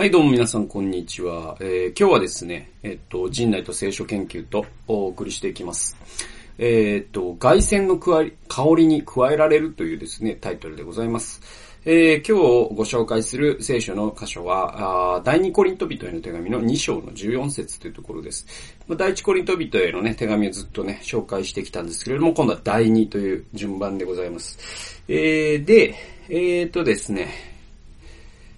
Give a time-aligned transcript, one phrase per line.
[0.00, 1.58] はい、どうも皆さん、こんにちは。
[1.60, 5.94] えー今日はですね、えっと、陣内と聖書研究とお送りしていきます。
[6.56, 11.42] えーっと、凱旋の加え香りに加えられるというですね、タイトルでございます。
[11.84, 18.46] えー今日ご紹介する聖書の箇所は、あ第二コリント人への手紙の2章の14節というところです。
[18.88, 25.02] まあ第一コリント人へのね、手紙をずっとね、紹介してきたんですけれども、今度は第2という順番でございます。
[25.08, 25.94] えーで、
[26.30, 27.49] えーっとですね、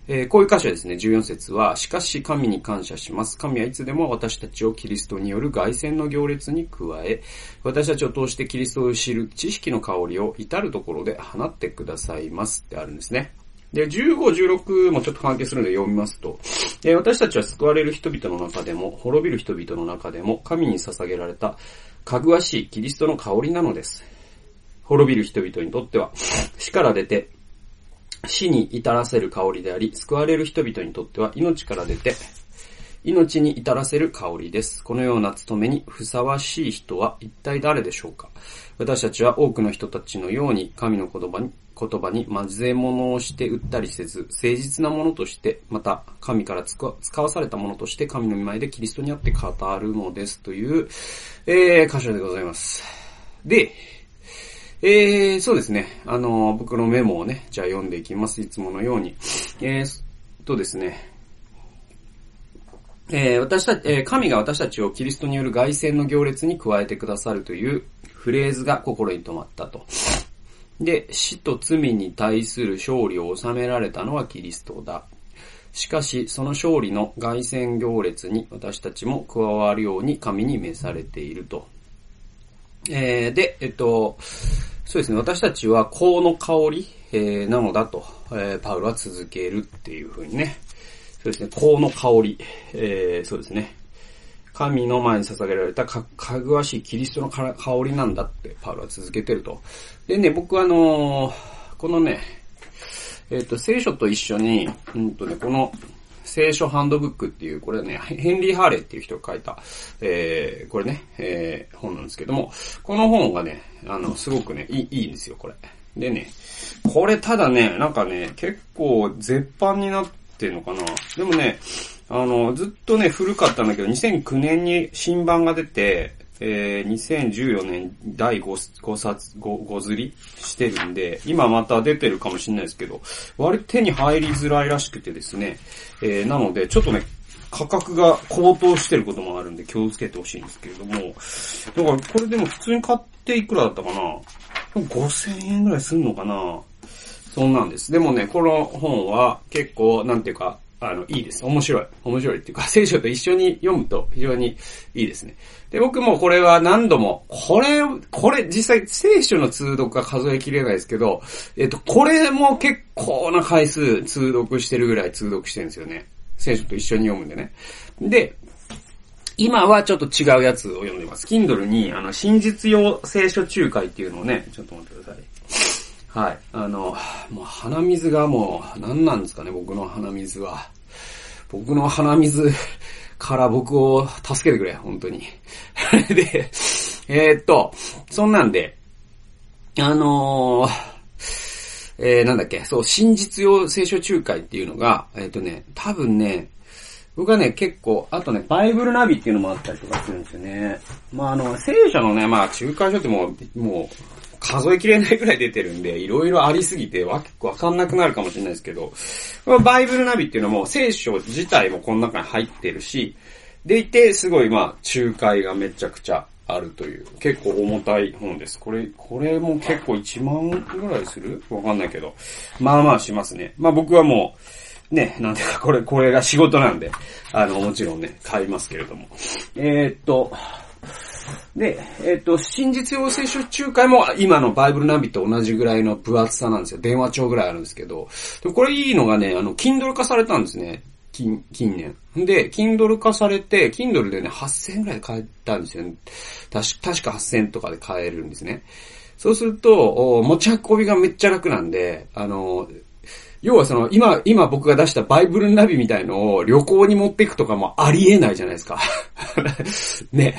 [0.08, 3.38] えーこういう箇所ですね、14節は、しかし神に感謝します。
[3.38, 7.22] 神はいつでも私たちをキリストによる凱旋の行列に加え、
[7.62, 13.32] 私たちを通してキリストを知る知識の香りを至るところで放ってくださいますってあるんですね。
[13.72, 16.38] で、15、16もちょっと関係するので読みますと、
[16.84, 21.56] え私たちは救われる人々の中でも、滅びる人々の中でも、神に捧げられた、
[22.04, 24.04] かぐわしいキリストの香りなのです。
[24.82, 26.10] 滅びる人々にとっては、
[26.58, 27.30] 死から出て、
[28.26, 32.14] 死に至らせる香りであり、救われる人々にとっては命から出て、
[33.04, 34.84] 命に至らせる香りです。
[34.84, 38.28] このような務めにふさわしい人は一体誰でしょうか？
[38.78, 46.86] 私たちは多くの人たちのように神の言葉に、言葉に混ぜ物をして売ったりせず、誠実なものとして、また神から使
[47.22, 50.88] わされたものとして神の見舞いでキリストにあって語るのですという、
[51.46, 52.84] えー、箇所でございます。
[53.44, 53.72] で、
[54.84, 55.86] えー、そうですね。
[56.04, 58.40] あの、僕のメモをね、じゃあ読んでいきます。
[58.40, 59.14] いつものように。
[59.60, 60.02] えー、
[60.44, 61.08] とですね。
[63.08, 69.86] えー、私たち、えー神が私たちをキリストによる凱旋の行列に加えてくださるというフレーズが心に留まったと。
[70.80, 75.04] で、死と罪に対する勝利を収められたのはキリストだ。
[75.72, 81.68] しかし、その勝利の凱旋行列に私たちも加わるように神に召されていると。
[82.90, 84.18] えーで、えっと、
[84.84, 90.56] そうですね、私たちは香の香り、えーなのだと、えーパウロは続けるっていう風にね。
[91.22, 92.38] そうですね、香の香り、
[92.74, 93.74] えーそうですね。
[94.52, 99.60] 神の前に捧げられたか、かぐわしいキリストの香りなんだって、パウロは続けてると。
[100.06, 102.20] でね、僕はあのーこのね、
[103.28, 105.72] えっ、と、聖書と一緒に、うんとね、この、
[106.24, 109.58] 聖書ハンドブックっていう、これね、ヘンリー・ハーレーっていう人が書いた、
[110.00, 112.52] えー、これね、えー、本なんですけども、
[112.82, 115.54] この本がね、あの、すごくね、いい、いいんですよ、これ。
[115.96, 116.30] でね、
[116.82, 120.06] これただね、なんかね、結構絶版になっ
[120.38, 120.80] てんのかな。
[121.16, 121.58] でもね、
[122.08, 133.00] あの、ずっとね、古かったんだけど、2009年に新版が出て、えー、2014年第 5, 5冊、5, 5釣りしてるんで、今また出てるかもしれないですけど、
[133.36, 135.58] 割と手に入りづらいらしくてですね、
[136.02, 137.02] えー、なので、ちょっとね、
[137.50, 144.00] 価格が高騰してることもあるんで気をつけてほしいんですけれども、だからこれでも普通に買っていくらだったかな
[144.74, 146.60] ?5000 円ぐらいすんのかな
[147.34, 147.92] そんなんです。
[147.92, 151.44] でもね、この本は結構、なんていうか、あの、いいです。
[151.44, 151.86] 面白い。
[152.04, 154.56] 面白いっていうか、聖書と一緒に読むと非常に
[154.94, 155.36] いいですね。
[155.72, 161.22] で、僕もこれは何度も、これ、これ、実際聖書の通読が数えきれないですけど、
[161.56, 166.06] えっと、これも結構な回数通読してるぐらい通読してるんですよね。
[166.36, 167.50] 聖書と一緒に読むんでね。
[168.02, 168.36] で、
[169.38, 171.26] 今はちょっと違うやつを読んでます。
[171.26, 176.22] Kindle に、あの、真実用聖書仲介っていうのをね、ちょっと待ってください。
[176.26, 176.38] はい。
[176.52, 176.94] あの、
[177.30, 180.68] もう鼻水がもう、何なんですかね、僕の鼻水は。
[181.50, 182.52] 僕の鼻水
[183.22, 185.22] から僕を助けてくれ、本当に。
[186.12, 186.50] で、
[187.06, 187.72] えーっと、
[188.10, 188.76] そんなんで、
[189.78, 190.92] あのー
[191.98, 196.48] えー、なんだっけ、そう、真実用聖書仲介っていうのが、えーっとね、多分ね、
[197.14, 200.80] 僕はね、結構、あとね、バイブルナビっていうのもあったりとかするんですよね。
[201.12, 208.92] まあ、あの、聖書のね、まあ、仲介書ってもう、もう、数えきれないくらい出てるんで、いろいろありすぎてわ、わかんなくなるかもしれないですけど、
[209.62, 213.14] バイブルナビっていうのも、聖書自体もこの中に入ってるし、
[213.64, 214.64] でいて、すごい、まあ、
[214.96, 218.58] 仲介がめちゃくちゃあるという、結構重たい本です。
[218.58, 221.42] これ、これも結構1万ぐらいする？
[221.48, 222.12] わかんないけど。
[222.58, 223.54] まあまあしますね。
[223.56, 224.34] まあ僕はも
[224.90, 226.90] う、ね、なんていうか、これ、これが仕事なんで、
[227.32, 229.06] あの、もちろんね、買いますけれども。
[229.54, 230.32] えーっと、
[231.56, 236.80] で、えっ、と、真実用聖書仲介も今のバイブルナビと同じぐらいの分厚さなんですよ。
[236.80, 238.08] 電話帳ぐらいあるんですけど。
[238.42, 240.82] でこれいいのがね、あの、Kindle 化されたんですね。
[241.12, 242.26] 近、近年。
[242.26, 245.94] で、Kindle 化されて、Kindle でね、8000円ぐらいで買えたんですよ、ね。
[246.50, 248.62] 確か8000円とかで買えるんですね。
[249.18, 252.68] そうすると、持ち運びがめっちゃ楽なんで、あの、
[253.42, 258.78] 要はその、今、今僕が出したバイブルナビみたいのを旅行に持っていくとかもありえないじゃないですか。
[260.12, 260.36] ね。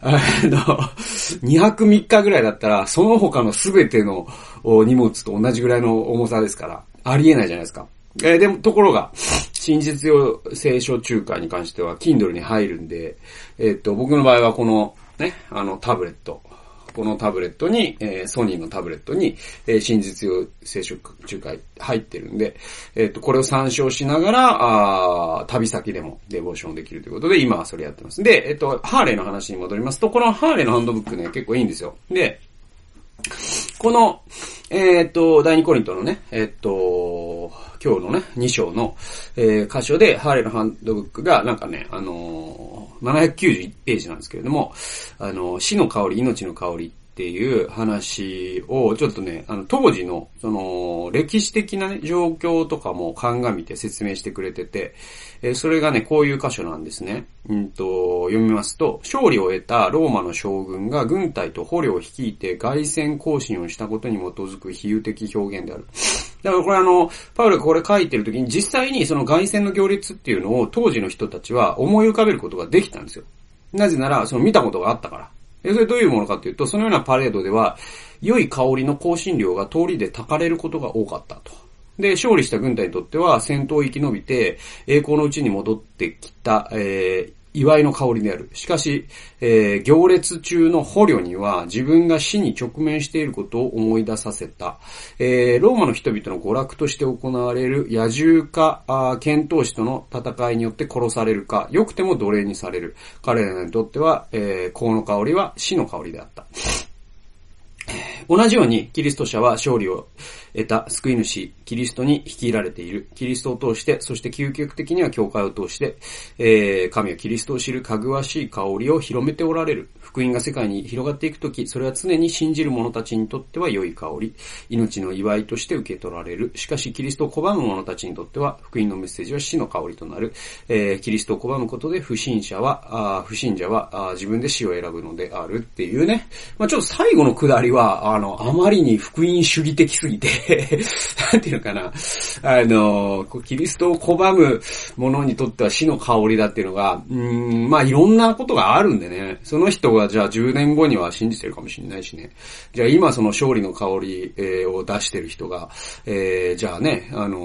[0.00, 4.26] あの、2泊3日ぐらいだったら、その他の全ての
[4.64, 7.86] 荷物と同じぐらいの重さですから、ありえないじゃないですか。
[8.22, 9.10] えーでも、ところが、
[9.52, 13.16] 真実用聖書中華に関しては、Kindle に入るんで、
[13.58, 16.42] えっ、と、僕の場合はこの、ね、あの、タブレット。
[16.94, 19.36] このタブレットに、えー、ソニーのタブレットに、
[19.66, 20.96] えー、真実用聖書
[21.26, 22.56] 中華入ってるんで、
[22.94, 28.22] えっ、と、これを参照しながら、あ旅先でもデボーションできるということで、今はそれやってます。
[28.22, 31.96] で、えっ、と、ハーレーの話に戻りますと、このハーレーのハンドブックね、結構いいんですよ。
[32.10, 32.40] で、
[33.78, 34.22] この、
[34.70, 37.52] えっ、と、第二コリントのね、えっ、と、
[37.82, 38.96] 今日のね、2章の、
[39.36, 44.72] えー、箇所で、ハーレーのハンドブックが、なんかね、あの、791ページなんですけれども、
[45.18, 54.94] あの、死の香り、命の香りっていう話を、ちょっとね、あの、当時の、その、歴史的なね、状況とかも鑑みて説明してくれてて、
[55.42, 57.26] えそれがね、こういう箇所なんですね。
[57.48, 65.86] うんと、読みますと、勝利を得たローマの将軍が軍隊と捕虜を率いて外戦行進をしたことに基づく比喩的表現である。
[66.42, 73.24] だからこれあの、パウルがこれ書いてる時に実際にその外戦の行列っていうのを当時の人たちは思い浮かべることができたんですよ。
[73.72, 75.30] なぜなら、その見たことがあったから。
[75.72, 77.78] それどういうものかというと、そのようなパレードでは、
[78.20, 81.52] 良い香りの香辛料が通りで焚かれることが多かったと。
[81.98, 88.48] で、勝利した軍隊にとっては、戦闘を生き延びて、栄光のうちに戻ってきた、えー、祝いの香りである。
[88.54, 89.06] しかし、
[89.40, 94.78] えー、行列中の捕虜には自分が死に直面していることを思い出させた。
[95.18, 102.96] えー、ローマの人々の娯楽として行われる野獣か、剣闘士との戦いによって殺されるか、良くても奴隷にされる。
[103.22, 106.46] 彼らにとっては、えー、香の香りは死の香りであった。
[108.28, 110.06] 同じように、キリスト者は勝利を
[110.54, 113.08] 得た救い主、キリストに率いられている。
[113.14, 115.96] キリストを通して、そして究極的には教会を通して、
[116.38, 119.88] えー、神はキリストを知るかぐわしい香りを広めておられる。
[119.98, 124.34] 福音が世界に広がっていくとき、それは常に信じる者たちにとっては良い香り、
[124.68, 126.52] 命の祝いとして受け取られる。
[126.54, 130.32] しかし、キリストを拒む者たちにとっては、福音のメッセージは死の香りとなる。
[130.68, 136.28] えー、キリストを拒むことで不信者は、あ不信者はあ自分で死を選ぶのであるっていうね。
[136.58, 140.28] まあちょっと最後のくだりは、あの、あまりに福音主義的すぎて
[141.32, 141.92] なんていうのかな。
[142.42, 144.60] あの、キリストを拒む
[144.96, 149.38] 者にとっては死の香りだっていうのが、うん、まあいろんなことがあるんでね。
[149.42, 152.30] その人がじゃあ10年後には信じてるかもしれないしね。
[152.72, 154.32] じゃあ今その勝利の香り、
[154.66, 155.68] を出してる人が、
[156.06, 157.38] えー、じゃあね、あの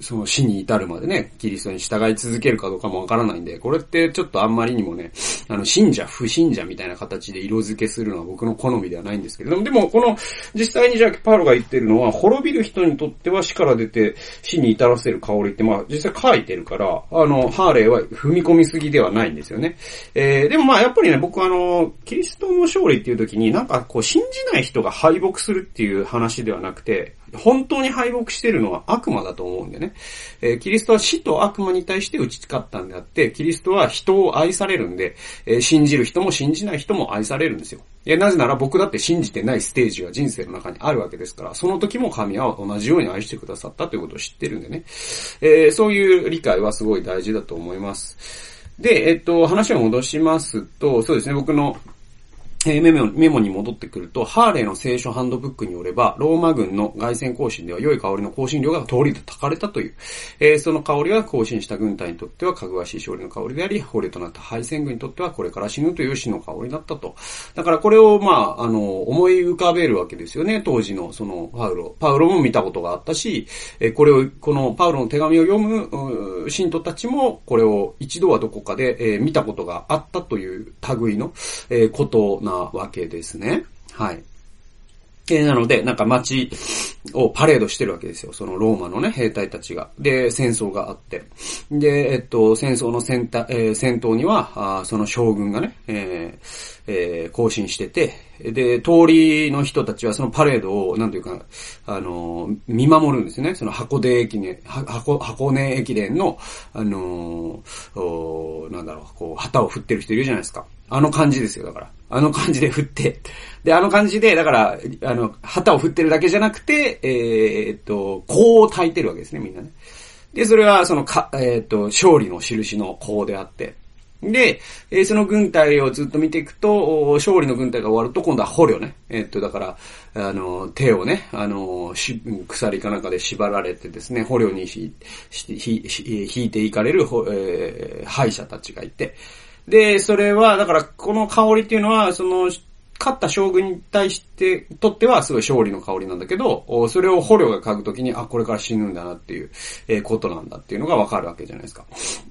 [0.00, 5.12] その死に至るまでね、キリストに従い続けるかどうかもわからないんで、これってちょっとあんまりにもね、
[5.48, 10.16] あの、信者、不信者みたいな形で色付けするのは僕の好みではないんですけれども、でもこの、
[10.54, 19.76] 実際にじゃあパウロが言ってるのは、滅びる人にとっては死から出て死に至らせる香りって、まあ実際書いてるから、あの、ハーレーは踏み込みすぎではないんですよね。
[20.14, 29.94] えー、でもまあやっぱりね、僕あの、キリストの勝利っていう時になんかこう信じない人が敗北するっていう話ではなくて、本当に敗北してるのは悪魔だと思うんでね。
[30.40, 35.16] えー、キリストは死と悪魔に対して打ち勝ったんであって、キリストは人を愛されるんで、
[35.46, 37.80] えー、信じる人も信じない人も愛されるんですよ。
[38.06, 44.84] いや、なぜなら僕だって信じてないステージが人生の中にあるわけですから、その時も神は同じように愛してくださったということを知ってるんでね。
[45.40, 48.16] えー、そういう理解はすごい大事だと思います。
[48.78, 51.76] で、えっと、話を戻しますと、そうですね、僕の
[52.66, 59.94] えメモメモに戻ってくると、ハーレーの聖書ハンドブックによれば、ローマ軍の外戦行進では良い香りの香辛料が通りで焚かれたという。
[60.40, 67.14] えー、その香りは行進した軍隊にとってはかぐわしい勝利の香りであり、捕虜となった敗戦軍にとってはこれから死ぬという死の香りだったと。
[67.54, 71.94] だからこれを、まあ、あの、思い浮かべるわけですよね、当時のそのパウロ。
[72.00, 73.46] パウロも見たことがあったし、
[73.78, 81.32] え、これを、このパウロの手紙を読む、信徒たちも、これを一度はどこかで、え、見たことがあったという類の、
[81.70, 83.64] え、ことなわけですね。
[83.92, 84.22] はい。
[85.30, 86.50] えー、なので、なんか街
[87.12, 88.32] をパレードしてるわけですよ。
[88.32, 89.90] そのローマのね、兵隊たちが。
[89.98, 91.24] で、戦争があって。
[91.70, 101.40] で、えっと、戦争の戦えー、戦闘には、あその将軍がね、えーえー、行進してて、で、通りの人たちはそのパレードを、なんていうか、
[101.86, 103.54] あの、見守るんですね。
[103.54, 106.38] その箱根駅伝、箱、箱根駅伝の、
[106.72, 107.62] あの、
[108.70, 110.64] なんだろう、こう、旗を振ってる人いるじゃないですか。
[110.90, 111.90] あの感じですよ、だから。
[112.10, 113.20] あの感じで振って。
[113.64, 119.70] で、あの感じで、だから、あの、旗を振ってるだけじゃなくて、えー、っと、こう炊いてるわけですね、みんなね。
[120.32, 123.74] で、それは、その、か、えー、っと、勝利の印のこうであって。
[124.22, 124.60] で、
[124.90, 128.94] えー、その軍隊をずっと見ていくと、勝利の軍隊が終わると、今度は捕虜ね。
[129.08, 129.76] えー、っと、だから、
[130.14, 134.92] あの、手をね、あの、し、鎖かなんかで縛られてですね、捕虜にひ、
[135.30, 139.14] ひ、ひ、引いていかれる、えー、敗者たちがいて、
[139.68, 142.50] で、それは、だから、この香りっていうのは、その、
[142.98, 149.50] 勝った将軍に対して、とってはすごい勝利の香りなんだけど、それを捕虜が嗅ぐときに、あ、これから死ぬんだなっていう、
[150.02, 151.84] ことなんだっていうのがわかるわけじゃないですか。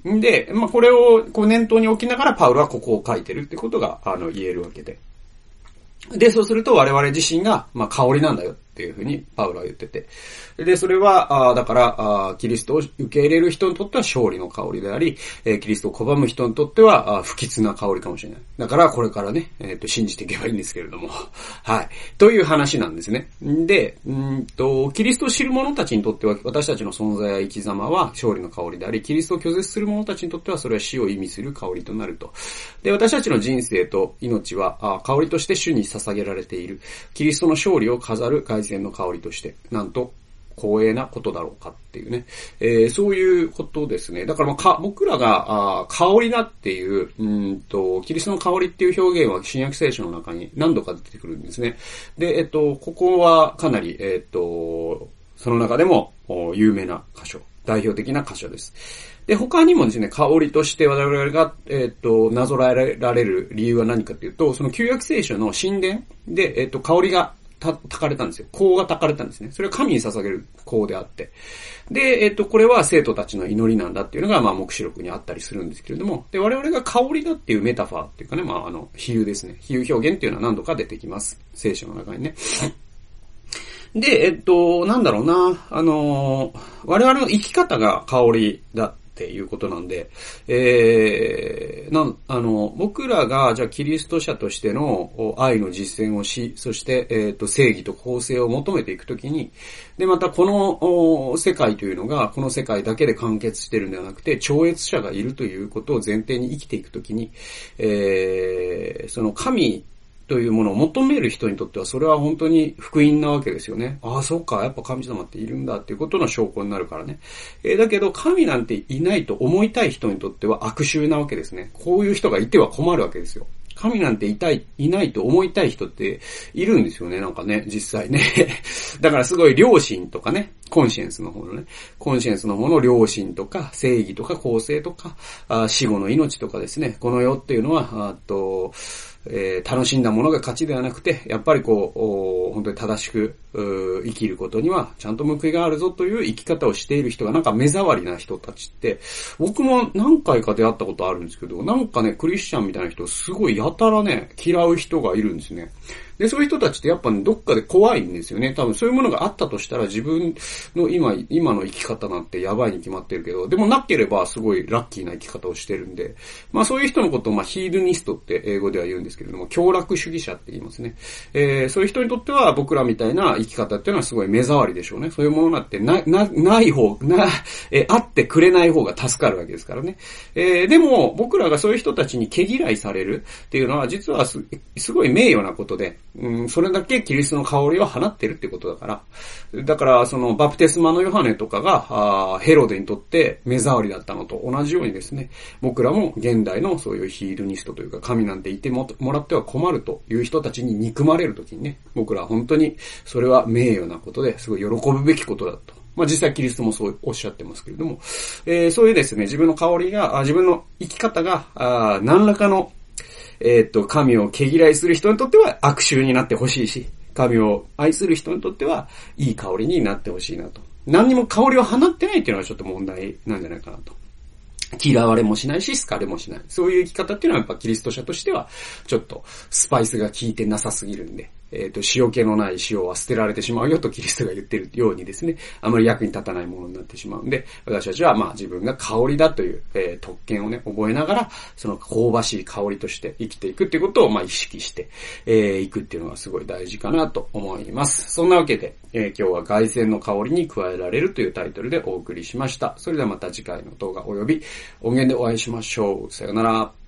[0.04, 4.98] で、まあ、これをこう念頭に置きながらパウルはここを書いてるってことが、あの、言えるわけで。
[6.12, 10.06] で、そうすると我々自身が、まあ、香りなんだよっていうふうにパウロは言ってて。
[10.56, 18.38] で、それは、あーだからあー、キリストを受け入れる人にとっては勝利の香りであり、えーキリストを拒む人にとっては、あ不吉な香りかもしれない。
[18.56, 21.08] だから、これからね、えっ、と、信じていけばいいんですけれども。
[21.64, 21.88] はい。
[22.16, 23.28] という話なんですね。
[23.42, 32.32] で、うんと、キリストを知る者たちにとっては、私たちの存在や生き様は勝利の香りであり、キリストを拒絶する者たちにとっては、それは死を意味する香りとなると。
[32.82, 36.80] で、私たちの人生と命は、あ香りとして主に捧げられている。
[37.14, 40.12] キリストの勝利を飾る凱旋の香りとして、なんと、
[40.58, 42.26] 光栄なことだろうかっていうね。
[42.58, 44.26] えーそういうことですね。
[44.26, 51.76] だからまあか、僕らが、あー香りだっていう、うんと、キリストの香りっていう表現は新約聖書の中に何度か出てくるんですね。
[52.18, 56.12] で、えっと、ここはかなり、えっと、その中でも
[56.54, 58.74] 有名な箇所、代表的な箇所です。
[59.28, 68.46] で、他にもですね、香りとして我々が、えっ、と、なぞらえられる理由は何かっていうと、その旧約聖書の神殿で、えっ、と、香りがた、焚かれたんですよ。
[68.52, 69.50] 香が焚かれたんですね。
[69.50, 71.30] それは神に捧げる香であって。
[71.90, 79.56] で、えっ、と、これは生徒たちの祈りなんだっていうのが、まあ、目視録にあったりするんですけれども、で、我々が香りだっていうメタファーっていうかね、まあ、あの、比喩ですね。
[79.60, 81.40] 比喩表現っていうのは何度か出てきます。
[81.54, 82.34] 聖書の中にね。
[83.94, 86.52] で、えっと、なんだろうな、あの
[86.84, 90.08] 我々の生き方が香りだっていうことなんで、
[90.46, 99.50] えー、なん、あの、僕らが、じゃあキリスト者としての愛の実践をし、そして、えっ、と、正義と公正を求めていくときに、
[99.96, 107.32] で、またこの世界というのが、この世界だけで完結してるんではなくて、超越者がいるということを前提に生きていくときに、
[107.78, 109.84] えー、その神
[110.28, 113.98] というものを求める人にとっては、それは本当に福音なわけですよね。
[114.02, 117.18] ああ、そっか、やっぱ神様っているんだっていうことの証拠になるからね。
[117.64, 121.70] えーだけど、神なんていないと思いたい人にとっては悪臭なわけですね。
[121.72, 123.46] こういう人がいては困るわけですよ。
[123.78, 126.20] 神なんていたい、いないと思いたい人って
[126.52, 128.20] いるんですよね、なんかね、実際ね。
[129.00, 131.64] だからすごい良心とかね、コンシェンスの方のね、
[131.96, 135.16] コンシェンスの方の良心とか、正義とか公正とか、
[135.46, 138.72] あ死後の命とかですね、この世っていうのは、あと、
[139.30, 141.92] えー楽しんだものが勝ちではなくて、やっぱりこ
[142.50, 149.00] う、本当に正しく生きることには、ちゃんと報いがあるぞという生き方をしている人が、なんか目障りな人たちって、
[149.38, 155.70] 僕も何回か出会ったことあるんですけど、なんかね、クリスチャンみたいな人、すごいやたらね、嫌う人がいるんですね。
[156.18, 158.52] で、そういう人たちってやっぱね、どっかで怖いんですよね。
[158.52, 160.34] 多分そういうものがあったとしたら自分
[160.74, 166.16] の今、今の生き方なんてやばいに決まってるけど、でもなければすごいラッキーな生き方をしてるんで、
[166.52, 170.96] まあそういう人のことをまあヒールニストって英語では言うんですけれども、強楽主義者って言いますね。
[171.34, 175.10] えー、そういう人にとっては僕らみたいな生き方っていうのはすごい目障りでしょうね。
[175.10, 177.26] そういうものなんてな、な、ない方、な、
[177.70, 179.96] えーあってくれない方が助かるわけですからね。
[180.34, 184.44] えー、でも僕らがそういう人たちに毛嫌いされるっていうのは実はす
[184.76, 189.02] すごい名誉なことで、うん、それだけキリストの香りを放ってるってことだから。
[189.64, 195.30] だから、そのバプテスマのヨハネとかが、あヘロデにとって目障りだったのと同じようにですね、
[195.62, 205.74] 僕らも現代のそういうヒールニストというか、神なんていてももらっては困るという人たちに憎まれるときにね、僕らは本当にそれは名誉なことですごい喜ぶべきことだと。
[205.96, 207.98] まあ実際キリストもそうおっしゃってますけれども、
[208.46, 212.72] えーそういうですね、自分の香りが、自分の生き方が、あ何らかの
[213.40, 220.60] えーっと、神を毛嫌いする人にとっては悪臭になってほしいし、神を愛する人にとってはいい香りになってほしいなと。
[220.86, 223.92] 何にも香りを放ってないっていうのがちょっと問題なんじゃないかなと。
[224.82, 226.40] 嫌われもしないし、好かれもしない。
[226.48, 228.48] そういう生き方っていうのはやっぱキリスト者としては、
[228.86, 244.88] ちょっとスパイスが効いてなさすぎるんで、えっ、と、塩気のない塩は捨てられてしまうよとキリストが言ってるようにですね、あまり役に立たないものになってしまうんで、私たちはまあ自分が香りだという、えー特権をね、覚えながら、その香ばしい香りとして生きていくっていうことをまあ意識して、
[245.26, 248.12] えー、いくっていうのがすごい大事かなと思います。
[248.12, 252.74] そんなわけで、えー今日は凱旋の香りに加えられるというタイトルでお送りしました。
[252.76, 254.42] それではまた次回の動画及び
[254.80, 256.10] 音源でお会いしましょう。
[256.10, 256.87] さよなら。